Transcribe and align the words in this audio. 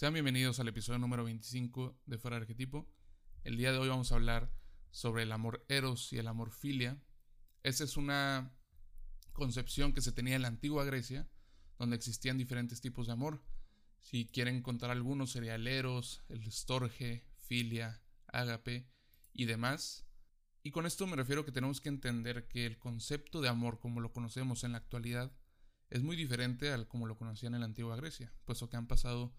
Sean 0.00 0.14
bienvenidos 0.14 0.58
al 0.58 0.68
episodio 0.68 0.98
número 0.98 1.24
25 1.24 2.00
de 2.06 2.16
Fuera 2.16 2.38
Arquetipo. 2.38 2.88
El 3.44 3.58
día 3.58 3.70
de 3.70 3.76
hoy 3.76 3.90
vamos 3.90 4.10
a 4.10 4.14
hablar 4.14 4.50
sobre 4.90 5.24
el 5.24 5.30
amor 5.30 5.62
eros 5.68 6.10
y 6.14 6.16
el 6.16 6.26
amor 6.26 6.52
filia. 6.52 7.04
Esa 7.64 7.84
es 7.84 7.98
una 7.98 8.50
concepción 9.34 9.92
que 9.92 10.00
se 10.00 10.12
tenía 10.12 10.36
en 10.36 10.40
la 10.40 10.48
antigua 10.48 10.86
Grecia, 10.86 11.28
donde 11.78 11.96
existían 11.96 12.38
diferentes 12.38 12.80
tipos 12.80 13.08
de 13.08 13.12
amor. 13.12 13.44
Si 13.98 14.26
quieren 14.26 14.62
contar 14.62 14.90
algunos, 14.90 15.32
sería 15.32 15.56
el 15.56 15.66
eros, 15.66 16.22
el 16.30 16.50
storge, 16.50 17.26
filia, 17.36 18.02
ágape 18.28 18.88
y 19.34 19.44
demás. 19.44 20.06
Y 20.62 20.70
con 20.70 20.86
esto 20.86 21.06
me 21.06 21.16
refiero 21.16 21.44
que 21.44 21.52
tenemos 21.52 21.82
que 21.82 21.90
entender 21.90 22.48
que 22.48 22.64
el 22.64 22.78
concepto 22.78 23.42
de 23.42 23.50
amor 23.50 23.80
como 23.80 24.00
lo 24.00 24.14
conocemos 24.14 24.64
en 24.64 24.72
la 24.72 24.78
actualidad 24.78 25.30
es 25.90 26.02
muy 26.02 26.16
diferente 26.16 26.72
al 26.72 26.88
como 26.88 27.06
lo 27.06 27.18
conocían 27.18 27.52
en 27.52 27.60
la 27.60 27.66
antigua 27.66 27.96
Grecia, 27.96 28.32
puesto 28.46 28.70
que 28.70 28.78
han 28.78 28.86
pasado 28.86 29.36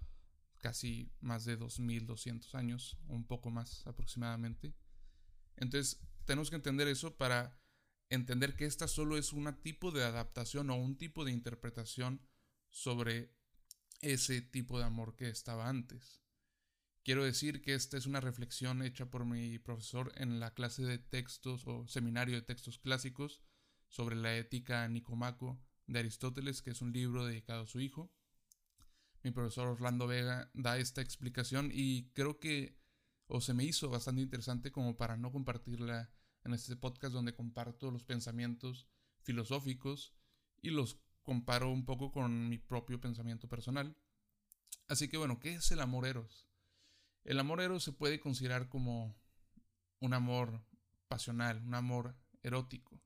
casi 0.61 1.11
más 1.19 1.43
de 1.45 1.57
2200 1.57 2.55
años, 2.55 2.97
un 3.07 3.25
poco 3.25 3.49
más 3.49 3.85
aproximadamente. 3.85 4.73
Entonces, 5.57 5.99
tenemos 6.25 6.49
que 6.49 6.55
entender 6.55 6.87
eso 6.87 7.17
para 7.17 7.59
entender 8.09 8.55
que 8.55 8.65
esta 8.65 8.87
solo 8.87 9.17
es 9.17 9.33
un 9.33 9.53
tipo 9.61 9.91
de 9.91 10.03
adaptación 10.03 10.69
o 10.69 10.75
un 10.75 10.97
tipo 10.97 11.25
de 11.25 11.31
interpretación 11.31 12.21
sobre 12.69 13.35
ese 14.01 14.41
tipo 14.41 14.79
de 14.79 14.85
amor 14.85 15.15
que 15.15 15.29
estaba 15.29 15.67
antes. 15.69 16.21
Quiero 17.03 17.23
decir 17.23 17.61
que 17.61 17.73
esta 17.73 17.97
es 17.97 18.05
una 18.05 18.21
reflexión 18.21 18.83
hecha 18.83 19.09
por 19.09 19.25
mi 19.25 19.57
profesor 19.59 20.11
en 20.15 20.39
la 20.39 20.53
clase 20.53 20.83
de 20.83 20.99
textos 20.99 21.65
o 21.65 21.87
seminario 21.87 22.35
de 22.35 22.43
textos 22.43 22.77
clásicos 22.77 23.41
sobre 23.87 24.15
la 24.15 24.37
ética 24.37 24.87
Nicomaco 24.87 25.59
de 25.87 25.99
Aristóteles, 25.99 26.61
que 26.61 26.71
es 26.71 26.81
un 26.81 26.93
libro 26.93 27.25
dedicado 27.25 27.63
a 27.63 27.67
su 27.67 27.79
hijo 27.79 28.13
mi 29.23 29.31
profesor 29.31 29.67
Orlando 29.67 30.07
Vega 30.07 30.49
da 30.53 30.77
esta 30.77 31.01
explicación 31.01 31.69
y 31.73 32.11
creo 32.13 32.39
que 32.39 32.79
o 33.27 33.39
se 33.39 33.53
me 33.53 33.63
hizo 33.63 33.89
bastante 33.89 34.21
interesante 34.21 34.71
como 34.71 34.97
para 34.97 35.15
no 35.15 35.31
compartirla 35.31 36.11
en 36.43 36.53
este 36.53 36.75
podcast 36.75 37.13
donde 37.13 37.33
comparto 37.33 37.89
los 37.91 38.03
pensamientos 38.03 38.87
filosóficos 39.21 40.13
y 40.61 40.71
los 40.71 40.99
comparo 41.21 41.71
un 41.71 41.85
poco 41.85 42.11
con 42.11 42.49
mi 42.49 42.57
propio 42.57 42.99
pensamiento 42.99 43.47
personal. 43.47 43.95
Así 44.87 45.07
que 45.07 45.17
bueno, 45.17 45.39
¿qué 45.39 45.53
es 45.53 45.71
el 45.71 45.79
amor 45.79 46.05
eros? 46.05 46.49
El 47.23 47.39
amor 47.39 47.61
eros 47.61 47.83
se 47.83 47.93
puede 47.93 48.19
considerar 48.19 48.67
como 48.67 49.15
un 49.99 50.13
amor 50.13 50.65
pasional, 51.07 51.61
un 51.63 51.75
amor 51.75 52.17
erótico. 52.41 53.01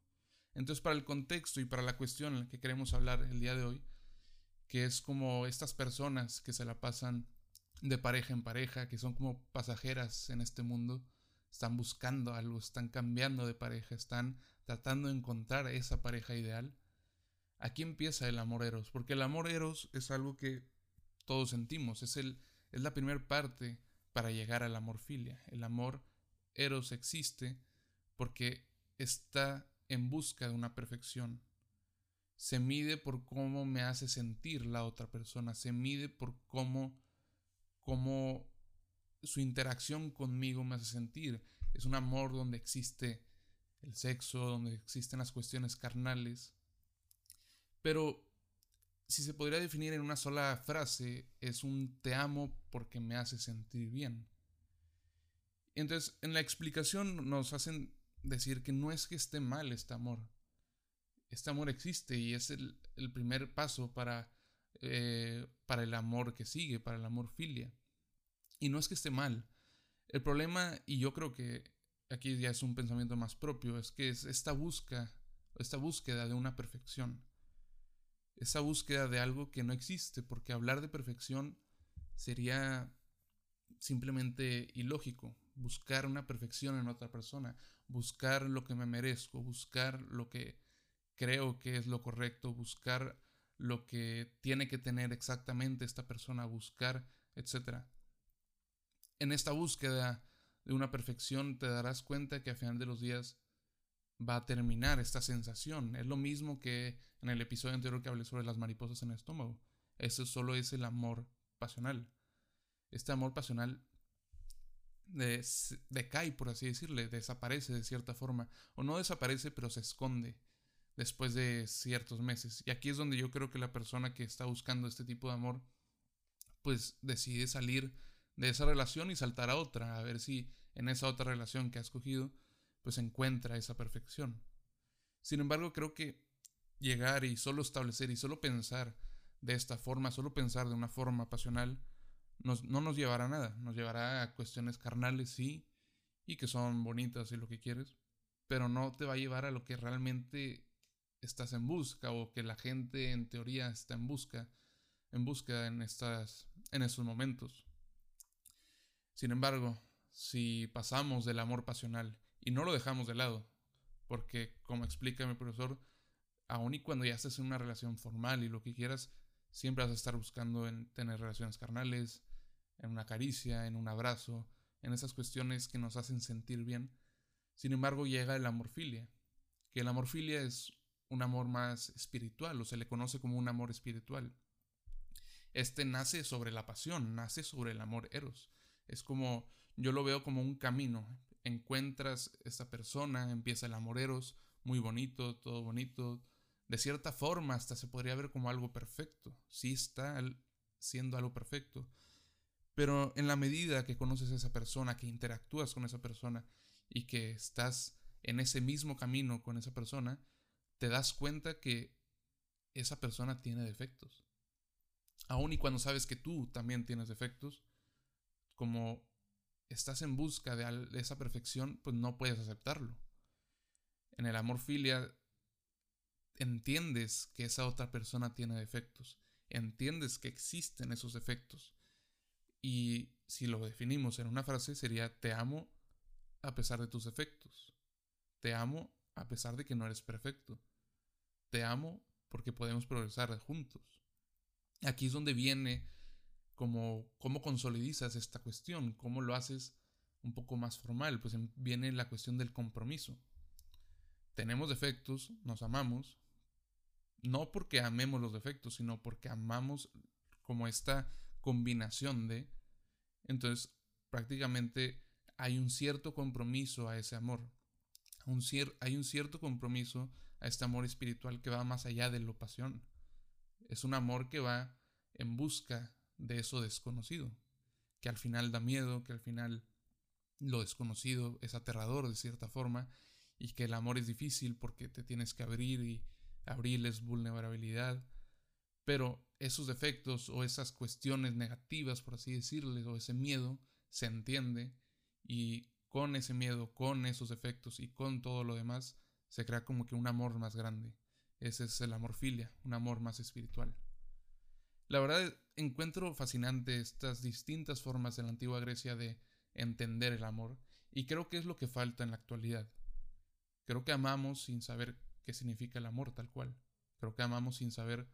Entonces, 0.53 0.81
para 0.81 0.95
el 0.95 1.03
contexto 1.03 1.59
y 1.59 1.65
para 1.65 1.83
la 1.83 1.97
cuestión 1.97 2.33
en 2.33 2.39
la 2.39 2.47
que 2.47 2.59
queremos 2.59 2.93
hablar 2.93 3.21
el 3.23 3.41
día 3.41 3.55
de 3.55 3.63
hoy, 3.63 3.83
que 4.67 4.85
es 4.85 5.01
como 5.01 5.45
estas 5.45 5.73
personas 5.73 6.41
que 6.41 6.53
se 6.53 6.65
la 6.65 6.79
pasan 6.79 7.27
de 7.81 7.97
pareja 7.97 8.33
en 8.33 8.43
pareja, 8.43 8.87
que 8.87 8.97
son 8.97 9.13
como 9.13 9.43
pasajeras 9.51 10.29
en 10.29 10.41
este 10.41 10.63
mundo, 10.63 11.03
están 11.51 11.77
buscando 11.77 12.33
algo, 12.33 12.59
están 12.59 12.89
cambiando 12.89 13.45
de 13.45 13.53
pareja, 13.53 13.95
están 13.95 14.39
tratando 14.65 15.07
de 15.07 15.15
encontrar 15.15 15.67
esa 15.67 16.01
pareja 16.01 16.35
ideal. 16.35 16.75
Aquí 17.59 17.81
empieza 17.81 18.27
el 18.27 18.39
amor 18.39 18.63
eros, 18.63 18.91
porque 18.91 19.13
el 19.13 19.21
amor 19.21 19.49
eros 19.49 19.89
es 19.93 20.11
algo 20.11 20.35
que 20.35 20.63
todos 21.25 21.51
sentimos, 21.51 22.03
es, 22.03 22.17
el, 22.17 22.41
es 22.71 22.81
la 22.81 22.93
primera 22.93 23.25
parte 23.27 23.79
para 24.11 24.31
llegar 24.31 24.63
al 24.63 24.75
amor 24.75 24.99
filia. 24.99 25.41
El 25.47 25.63
amor 25.63 26.03
eros 26.53 26.91
existe 26.91 27.57
porque 28.15 28.67
está 28.97 29.67
en 29.87 30.09
busca 30.09 30.47
de 30.47 30.53
una 30.53 30.73
perfección, 30.73 31.41
se 32.35 32.59
mide 32.59 32.97
por 32.97 33.25
cómo 33.25 33.65
me 33.65 33.81
hace 33.81 34.07
sentir 34.07 34.65
la 34.65 34.83
otra 34.83 35.09
persona, 35.09 35.55
se 35.55 35.71
mide 35.71 36.09
por 36.09 36.35
cómo, 36.47 36.99
cómo 37.81 38.49
su 39.23 39.39
interacción 39.39 40.11
conmigo 40.11 40.63
me 40.63 40.75
hace 40.75 40.85
sentir. 40.85 41.41
Es 41.73 41.85
un 41.85 41.95
amor 41.95 42.33
donde 42.33 42.57
existe 42.57 43.23
el 43.81 43.95
sexo, 43.95 44.39
donde 44.39 44.73
existen 44.73 45.19
las 45.19 45.31
cuestiones 45.31 45.75
carnales. 45.75 46.53
Pero 47.81 48.25
si 49.07 49.23
se 49.23 49.33
podría 49.33 49.59
definir 49.59 49.93
en 49.93 50.01
una 50.01 50.15
sola 50.15 50.61
frase, 50.65 51.29
es 51.39 51.63
un 51.63 51.99
te 52.01 52.15
amo 52.15 52.57
porque 52.71 52.99
me 52.99 53.15
hace 53.15 53.37
sentir 53.37 53.89
bien. 53.89 54.27
Entonces, 55.75 56.17
en 56.21 56.33
la 56.33 56.39
explicación 56.39 57.29
nos 57.29 57.53
hacen 57.53 57.93
decir 58.23 58.63
que 58.63 58.71
no 58.71 58.91
es 58.91 59.07
que 59.07 59.15
esté 59.15 59.39
mal 59.39 59.71
este 59.71 59.93
amor, 59.93 60.19
este 61.29 61.49
amor 61.49 61.69
existe 61.69 62.17
y 62.17 62.33
es 62.33 62.49
el, 62.49 62.77
primer 63.13 63.53
paso 63.53 63.93
para, 63.93 64.31
eh, 64.81 65.47
para 65.65 65.83
el 65.83 65.93
amor 65.93 66.35
que 66.35 66.45
sigue, 66.45 66.79
para 66.79 66.97
el 66.97 67.05
amor 67.05 67.29
filia. 67.29 67.73
Y 68.59 68.69
no 68.69 68.79
es 68.79 68.87
que 68.87 68.93
esté 68.93 69.11
mal. 69.11 69.47
El 70.07 70.21
problema, 70.21 70.79
y 70.85 70.99
yo 70.99 71.13
creo 71.13 71.33
que 71.33 71.63
aquí 72.09 72.37
ya 72.37 72.51
es 72.51 72.63
un 72.63 72.75
pensamiento 72.75 73.15
más 73.15 73.35
propio, 73.35 73.77
es 73.77 73.91
que 73.91 74.09
es 74.09 74.25
esta 74.25 74.51
búsqueda, 74.51 75.11
esta 75.55 75.77
búsqueda 75.77 76.27
de 76.27 76.33
una 76.33 76.55
perfección. 76.55 77.23
Esa 78.35 78.59
búsqueda 78.59 79.07
de 79.07 79.19
algo 79.19 79.51
que 79.51 79.63
no 79.63 79.73
existe, 79.73 80.21
porque 80.21 80.53
hablar 80.53 80.81
de 80.81 80.89
perfección 80.89 81.57
sería 82.15 82.93
simplemente 83.79 84.67
ilógico. 84.73 85.37
Buscar 85.55 86.05
una 86.05 86.27
perfección 86.27 86.77
en 86.77 86.87
otra 86.87 87.11
persona, 87.11 87.57
buscar 87.87 88.43
lo 88.43 88.63
que 88.63 88.75
me 88.75 88.85
merezco, 88.85 89.41
buscar 89.41 90.01
lo 90.01 90.29
que 90.29 90.57
creo 91.15 91.59
que 91.59 91.77
es 91.77 91.87
lo 91.87 92.01
correcto, 92.01 92.53
buscar 92.53 93.19
lo 93.57 93.85
que 93.85 94.35
tiene 94.41 94.67
que 94.67 94.77
tener 94.77 95.13
exactamente 95.13 95.85
esta 95.85 96.07
persona, 96.07 96.45
buscar, 96.45 97.07
etc. 97.35 97.83
En 99.19 99.31
esta 99.31 99.51
búsqueda 99.51 100.23
de 100.65 100.73
una 100.73 100.91
perfección 100.91 101.57
te 101.57 101.67
darás 101.67 102.03
cuenta 102.03 102.43
que 102.43 102.51
a 102.51 102.55
final 102.55 102.77
de 102.77 102.85
los 102.85 102.99
días 102.99 103.37
va 104.19 104.37
a 104.37 104.45
terminar 104.45 104.99
esta 104.99 105.21
sensación. 105.21 105.95
Es 105.95 106.05
lo 106.05 106.17
mismo 106.17 106.59
que 106.59 106.99
en 107.21 107.29
el 107.29 107.41
episodio 107.41 107.75
anterior 107.75 108.01
que 108.01 108.09
hablé 108.09 108.25
sobre 108.25 108.43
las 108.43 108.57
mariposas 108.57 109.01
en 109.03 109.11
el 109.11 109.15
estómago. 109.15 109.59
Eso 109.97 110.25
solo 110.25 110.55
es 110.55 110.73
el 110.73 110.83
amor 110.83 111.27
pasional. 111.57 112.09
Este 112.91 113.11
amor 113.11 113.33
pasional 113.33 113.85
decae, 115.89 116.31
por 116.31 116.49
así 116.49 116.67
decirle, 116.67 117.07
desaparece 117.07 117.73
de 117.73 117.83
cierta 117.83 118.13
forma. 118.13 118.49
O 118.73 118.83
no 118.83 118.97
desaparece, 118.97 119.51
pero 119.51 119.69
se 119.69 119.79
esconde 119.79 120.37
después 120.95 121.33
de 121.33 121.67
ciertos 121.67 122.21
meses. 122.21 122.63
Y 122.65 122.71
aquí 122.71 122.89
es 122.89 122.97
donde 122.97 123.17
yo 123.17 123.31
creo 123.31 123.49
que 123.49 123.59
la 123.59 123.71
persona 123.71 124.13
que 124.13 124.23
está 124.23 124.45
buscando 124.45 124.87
este 124.87 125.05
tipo 125.05 125.27
de 125.27 125.33
amor, 125.33 125.61
pues 126.61 126.97
decide 127.01 127.47
salir 127.47 127.93
de 128.35 128.49
esa 128.49 128.65
relación 128.65 129.11
y 129.11 129.15
saltar 129.15 129.49
a 129.49 129.55
otra, 129.55 129.97
a 129.97 130.03
ver 130.03 130.19
si 130.19 130.53
en 130.73 130.89
esa 130.89 131.07
otra 131.07 131.31
relación 131.31 131.71
que 131.71 131.79
ha 131.79 131.81
escogido, 131.81 132.33
pues 132.81 132.97
encuentra 132.97 133.57
esa 133.57 133.77
perfección. 133.77 134.41
Sin 135.21 135.39
embargo, 135.39 135.73
creo 135.73 135.93
que 135.93 136.23
llegar 136.79 137.23
y 137.23 137.37
solo 137.37 137.61
establecer 137.61 138.11
y 138.11 138.15
solo 138.15 138.41
pensar 138.41 138.97
de 139.41 139.53
esta 139.53 139.77
forma, 139.77 140.11
solo 140.11 140.33
pensar 140.33 140.67
de 140.67 140.73
una 140.73 140.89
forma 140.89 141.29
pasional, 141.29 141.79
no 142.39 142.81
nos 142.81 142.95
llevará 142.95 143.25
a 143.25 143.29
nada, 143.29 143.55
nos 143.59 143.75
llevará 143.75 144.21
a 144.21 144.33
cuestiones 144.35 144.77
carnales, 144.77 145.29
sí, 145.29 145.67
y 146.25 146.35
que 146.37 146.47
son 146.47 146.83
bonitas 146.83 147.31
y 147.31 147.37
lo 147.37 147.47
que 147.47 147.59
quieres, 147.59 147.95
pero 148.47 148.67
no 148.67 148.95
te 148.95 149.05
va 149.05 149.13
a 149.13 149.17
llevar 149.17 149.45
a 149.45 149.51
lo 149.51 149.63
que 149.63 149.77
realmente 149.77 150.64
estás 151.25 151.53
en 151.53 151.67
busca 151.67 152.11
o 152.11 152.31
que 152.31 152.43
la 152.43 152.55
gente 152.55 153.11
en 153.11 153.27
teoría 153.27 153.69
está 153.69 153.93
en 153.95 154.07
busca, 154.07 154.49
en 155.11 155.25
búsqueda 155.25 155.67
en, 155.67 155.81
estas, 155.81 156.47
en 156.71 156.83
estos 156.83 157.05
momentos. 157.05 157.65
Sin 159.13 159.31
embargo, 159.31 159.81
si 160.11 160.67
pasamos 160.67 161.25
del 161.25 161.39
amor 161.39 161.65
pasional 161.65 162.17
y 162.39 162.51
no 162.51 162.63
lo 162.63 162.73
dejamos 162.73 163.07
de 163.07 163.15
lado, 163.15 163.49
porque 164.07 164.55
como 164.61 164.85
explica 164.85 165.25
mi 165.25 165.35
profesor, 165.35 165.79
aun 166.47 166.73
y 166.73 166.81
cuando 166.81 167.05
ya 167.05 167.15
estés 167.15 167.39
en 167.39 167.45
una 167.45 167.57
relación 167.57 167.97
formal 167.97 168.43
y 168.43 168.49
lo 168.49 168.61
que 168.61 168.73
quieras, 168.73 169.11
siempre 169.49 169.83
vas 169.83 169.91
a 169.91 169.95
estar 169.95 170.15
buscando 170.15 170.67
en 170.67 170.89
tener 170.91 171.19
relaciones 171.19 171.57
carnales, 171.57 172.23
en 172.77 172.91
una 172.91 173.05
caricia, 173.05 173.67
en 173.67 173.75
un 173.75 173.87
abrazo, 173.87 174.47
en 174.81 174.93
esas 174.93 175.13
cuestiones 175.13 175.67
que 175.67 175.77
nos 175.77 175.95
hacen 175.95 176.21
sentir 176.21 176.63
bien. 176.63 176.91
Sin 177.53 177.73
embargo, 177.73 178.05
llega 178.05 178.35
el 178.35 178.45
amor 178.45 178.69
filia, 178.69 179.09
que 179.71 179.79
el 179.79 179.87
amor 179.87 180.07
filia 180.07 180.41
es 180.41 180.71
un 181.09 181.21
amor 181.21 181.47
más 181.47 181.89
espiritual 181.89 182.59
o 182.59 182.65
se 182.65 182.77
le 182.77 182.87
conoce 182.87 183.19
como 183.19 183.37
un 183.37 183.47
amor 183.47 183.71
espiritual. 183.71 184.33
Este 185.53 185.85
nace 185.85 186.23
sobre 186.23 186.51
la 186.51 186.65
pasión, 186.65 187.15
nace 187.15 187.43
sobre 187.43 187.71
el 187.71 187.81
amor 187.81 188.09
eros. 188.11 188.51
Es 188.87 189.03
como, 189.03 189.47
yo 189.77 189.91
lo 189.91 190.03
veo 190.03 190.23
como 190.23 190.41
un 190.41 190.55
camino. 190.55 191.07
Encuentras 191.43 192.31
esta 192.43 192.69
persona, 192.69 193.31
empieza 193.31 193.65
el 193.65 193.73
amor 193.73 193.99
eros, 193.99 194.35
muy 194.63 194.79
bonito, 194.79 195.37
todo 195.37 195.63
bonito. 195.63 196.21
De 196.67 196.77
cierta 196.77 197.11
forma 197.11 197.53
hasta 197.53 197.75
se 197.75 197.87
podría 197.87 198.15
ver 198.15 198.31
como 198.31 198.49
algo 198.49 198.73
perfecto. 198.73 199.37
Sí 199.47 199.73
está 199.73 200.21
siendo 200.79 201.17
algo 201.17 201.33
perfecto. 201.33 201.87
Pero 202.73 203.13
en 203.15 203.27
la 203.27 203.37
medida 203.37 203.85
que 203.85 203.95
conoces 203.95 204.31
a 204.31 204.35
esa 204.35 204.51
persona, 204.51 204.97
que 204.97 205.07
interactúas 205.07 205.73
con 205.73 205.85
esa 205.85 206.01
persona 206.01 206.45
y 206.89 207.07
que 207.07 207.31
estás 207.31 207.97
en 208.23 208.39
ese 208.39 208.59
mismo 208.59 208.97
camino 208.97 209.41
con 209.41 209.57
esa 209.57 209.73
persona, 209.73 210.19
te 210.77 210.89
das 210.89 211.13
cuenta 211.13 211.59
que 211.59 211.95
esa 212.73 212.99
persona 212.99 213.41
tiene 213.41 213.63
defectos. 213.63 214.25
aun 215.27 215.53
y 215.53 215.57
cuando 215.57 215.79
sabes 215.79 216.05
que 216.05 216.15
tú 216.15 216.47
también 216.51 216.85
tienes 216.85 217.07
defectos, 217.07 217.63
como 218.55 219.07
estás 219.69 220.01
en 220.01 220.15
busca 220.15 220.55
de, 220.55 220.99
esa 220.99 221.17
perfección, 221.17 221.79
pues 221.83 221.95
no 221.95 222.17
puedes 222.17 222.39
aceptarlo. 222.39 222.95
En 224.17 224.25
el 224.25 224.35
amor 224.35 224.59
filia 224.59 225.15
entiendes 226.35 227.31
que 227.33 227.45
esa 227.45 227.65
otra 227.65 227.91
persona 227.91 228.35
tiene 228.35 228.55
defectos, 228.55 229.17
entiendes 229.49 230.19
que 230.19 230.27
existen 230.27 230.91
esos 230.91 231.13
defectos. 231.13 231.75
Y 232.61 233.13
si 233.27 233.47
lo 233.47 233.63
definimos 233.63 234.19
en 234.19 234.27
una 234.27 234.43
frase 234.43 234.75
sería 234.75 235.19
te 235.19 235.33
amo 235.33 235.71
a 236.41 236.53
pesar 236.55 236.79
de 236.79 236.87
tus 236.87 237.05
defectos. 237.05 237.73
Te 238.41 238.53
amo 238.53 238.93
a 239.15 239.27
pesar 239.27 239.55
de 239.55 239.65
que 239.65 239.75
no 239.75 239.85
eres 239.85 240.01
perfecto. 240.01 240.61
Te 241.49 241.63
amo 241.63 242.03
porque 242.29 242.53
podemos 242.53 242.85
progresar 242.85 243.37
juntos. 243.39 243.81
Aquí 244.83 245.07
es 245.07 245.13
donde 245.13 245.33
viene 245.33 245.89
como 246.53 247.11
cómo 247.17 247.41
consolidizas 247.41 248.15
esta 248.15 248.39
cuestión, 248.39 248.93
cómo 248.93 249.21
lo 249.21 249.35
haces 249.35 249.73
un 250.23 250.33
poco 250.33 250.57
más 250.57 250.79
formal, 250.79 251.21
pues 251.21 251.35
viene 251.55 251.91
la 251.91 252.09
cuestión 252.09 252.37
del 252.37 252.51
compromiso. 252.51 253.17
Tenemos 254.33 254.69
defectos, 254.69 255.31
nos 255.43 255.61
amamos, 255.61 256.19
no 257.21 257.51
porque 257.51 257.79
amemos 257.79 258.19
los 258.19 258.33
defectos, 258.33 258.75
sino 258.75 259.01
porque 259.01 259.29
amamos 259.29 259.89
como 260.41 260.67
esta 260.67 261.11
combinación 261.39 262.27
de... 262.27 262.49
Entonces, 263.27 263.73
prácticamente 264.09 265.01
hay 265.37 265.57
un 265.57 265.69
cierto 265.69 266.13
compromiso 266.13 266.89
a 266.89 266.97
ese 266.97 267.15
amor. 267.15 267.49
Un 268.25 268.41
hay 268.79 268.97
un 268.97 269.03
cierto 269.03 269.39
compromiso 269.39 270.11
a 270.39 270.47
este 270.47 270.65
amor 270.65 270.85
espiritual 270.85 271.41
que 271.41 271.49
va 271.49 271.63
más 271.63 271.85
allá 271.85 272.09
de 272.09 272.19
lo 272.19 272.37
pasión. 272.37 272.83
Es 273.69 273.83
un 273.83 273.93
amor 273.93 274.29
que 274.29 274.39
va 274.39 274.77
en 275.13 275.37
busca 275.37 275.95
de 276.17 276.39
eso 276.39 276.61
desconocido, 276.61 277.35
que 278.01 278.09
al 278.09 278.17
final 278.17 278.51
da 278.51 278.59
miedo, 278.59 279.03
que 279.03 279.13
al 279.13 279.19
final 279.19 279.63
lo 280.39 280.61
desconocido 280.61 281.37
es 281.41 281.55
aterrador 281.55 282.07
de 282.07 282.15
cierta 282.15 282.49
forma 282.49 282.89
y 283.37 283.53
que 283.53 283.65
el 283.65 283.73
amor 283.73 283.97
es 283.97 284.07
difícil 284.07 284.57
porque 284.57 284.87
te 284.87 285.03
tienes 285.03 285.33
que 285.33 285.43
abrir 285.43 285.81
y 285.81 286.03
abrirles 286.45 287.01
vulnerabilidad. 287.01 288.03
Pero 288.85 289.25
esos 289.39 289.67
defectos 289.67 290.29
o 290.29 290.43
esas 290.43 290.71
cuestiones 290.71 291.33
negativas, 291.35 292.01
por 292.01 292.15
así 292.15 292.33
decirles, 292.33 292.85
o 292.85 292.95
ese 292.95 293.13
miedo, 293.13 293.59
se 293.89 294.05
entiende 294.05 294.73
y 295.23 295.69
con 295.95 296.17
ese 296.17 296.33
miedo, 296.33 296.73
con 296.73 297.05
esos 297.05 297.29
defectos 297.29 297.79
y 297.79 297.87
con 297.87 298.21
todo 298.21 298.43
lo 298.43 298.55
demás, 298.55 298.97
se 299.29 299.45
crea 299.45 299.63
como 299.63 299.85
que 299.85 299.95
un 299.95 300.07
amor 300.07 300.37
más 300.39 300.53
grande. 300.53 300.93
Ese 301.39 301.63
es 301.63 301.79
el 301.79 301.93
amor 301.93 302.13
filia, 302.13 302.53
un 302.65 302.73
amor 302.73 302.99
más 302.99 303.21
espiritual. 303.21 303.73
La 304.89 304.99
verdad 304.99 305.37
encuentro 305.55 306.13
fascinante 306.13 306.81
estas 306.81 307.21
distintas 307.21 307.81
formas 307.81 308.17
de 308.17 308.23
la 308.23 308.27
antigua 308.27 308.59
Grecia 308.59 308.97
de 308.97 309.21
entender 309.53 310.11
el 310.11 310.25
amor 310.25 310.59
y 310.91 311.05
creo 311.05 311.29
que 311.29 311.37
es 311.37 311.45
lo 311.45 311.57
que 311.57 311.69
falta 311.69 312.03
en 312.03 312.11
la 312.11 312.17
actualidad. 312.17 312.69
Creo 313.63 313.85
que 313.85 313.93
amamos 313.93 314.43
sin 314.43 314.61
saber 314.61 314.99
qué 315.23 315.31
significa 315.31 315.79
el 315.79 315.85
amor 315.85 316.11
tal 316.11 316.29
cual. 316.29 316.57
Creo 316.97 317.15
que 317.15 317.23
amamos 317.23 317.55
sin 317.55 317.71
saber 317.71 318.05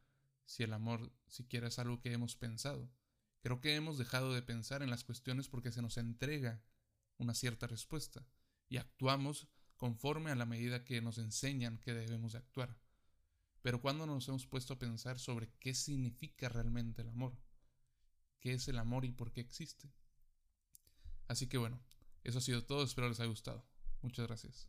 si 0.45 0.61
el 0.61 0.73
amor 0.73 1.11
siquiera 1.25 1.69
es 1.69 1.79
algo 1.79 1.99
que 1.99 2.13
hemos 2.13 2.35
pensado. 2.35 2.93
Creo 3.41 3.59
que 3.59 3.73
hemos 3.73 3.97
dejado 3.97 4.35
de 4.35 4.43
pensar 4.43 4.83
en 4.83 4.91
las 4.91 5.03
cuestiones 5.03 5.49
porque 5.49 5.71
se 5.71 5.81
nos 5.81 5.97
entrega 5.97 6.61
una 7.21 7.33
cierta 7.33 7.67
respuesta 7.67 8.25
y 8.67 8.77
actuamos 8.77 9.47
conforme 9.77 10.31
a 10.31 10.35
la 10.35 10.45
medida 10.45 10.83
que 10.83 11.01
nos 11.01 11.17
enseñan 11.17 11.77
que 11.77 11.93
debemos 11.93 12.33
de 12.33 12.39
actuar. 12.39 12.77
Pero 13.61 13.81
cuando 13.81 14.05
nos 14.05 14.27
hemos 14.27 14.47
puesto 14.47 14.73
a 14.73 14.79
pensar 14.79 15.19
sobre 15.19 15.49
qué 15.59 15.73
significa 15.73 16.49
realmente 16.49 17.01
el 17.01 17.09
amor, 17.09 17.37
qué 18.39 18.53
es 18.53 18.67
el 18.67 18.79
amor 18.79 19.05
y 19.05 19.11
por 19.11 19.31
qué 19.31 19.41
existe. 19.41 19.93
Así 21.27 21.47
que 21.47 21.57
bueno, 21.57 21.79
eso 22.23 22.39
ha 22.39 22.41
sido 22.41 22.65
todo, 22.65 22.83
espero 22.83 23.07
les 23.07 23.19
haya 23.19 23.29
gustado. 23.29 23.63
Muchas 24.01 24.27
gracias. 24.27 24.67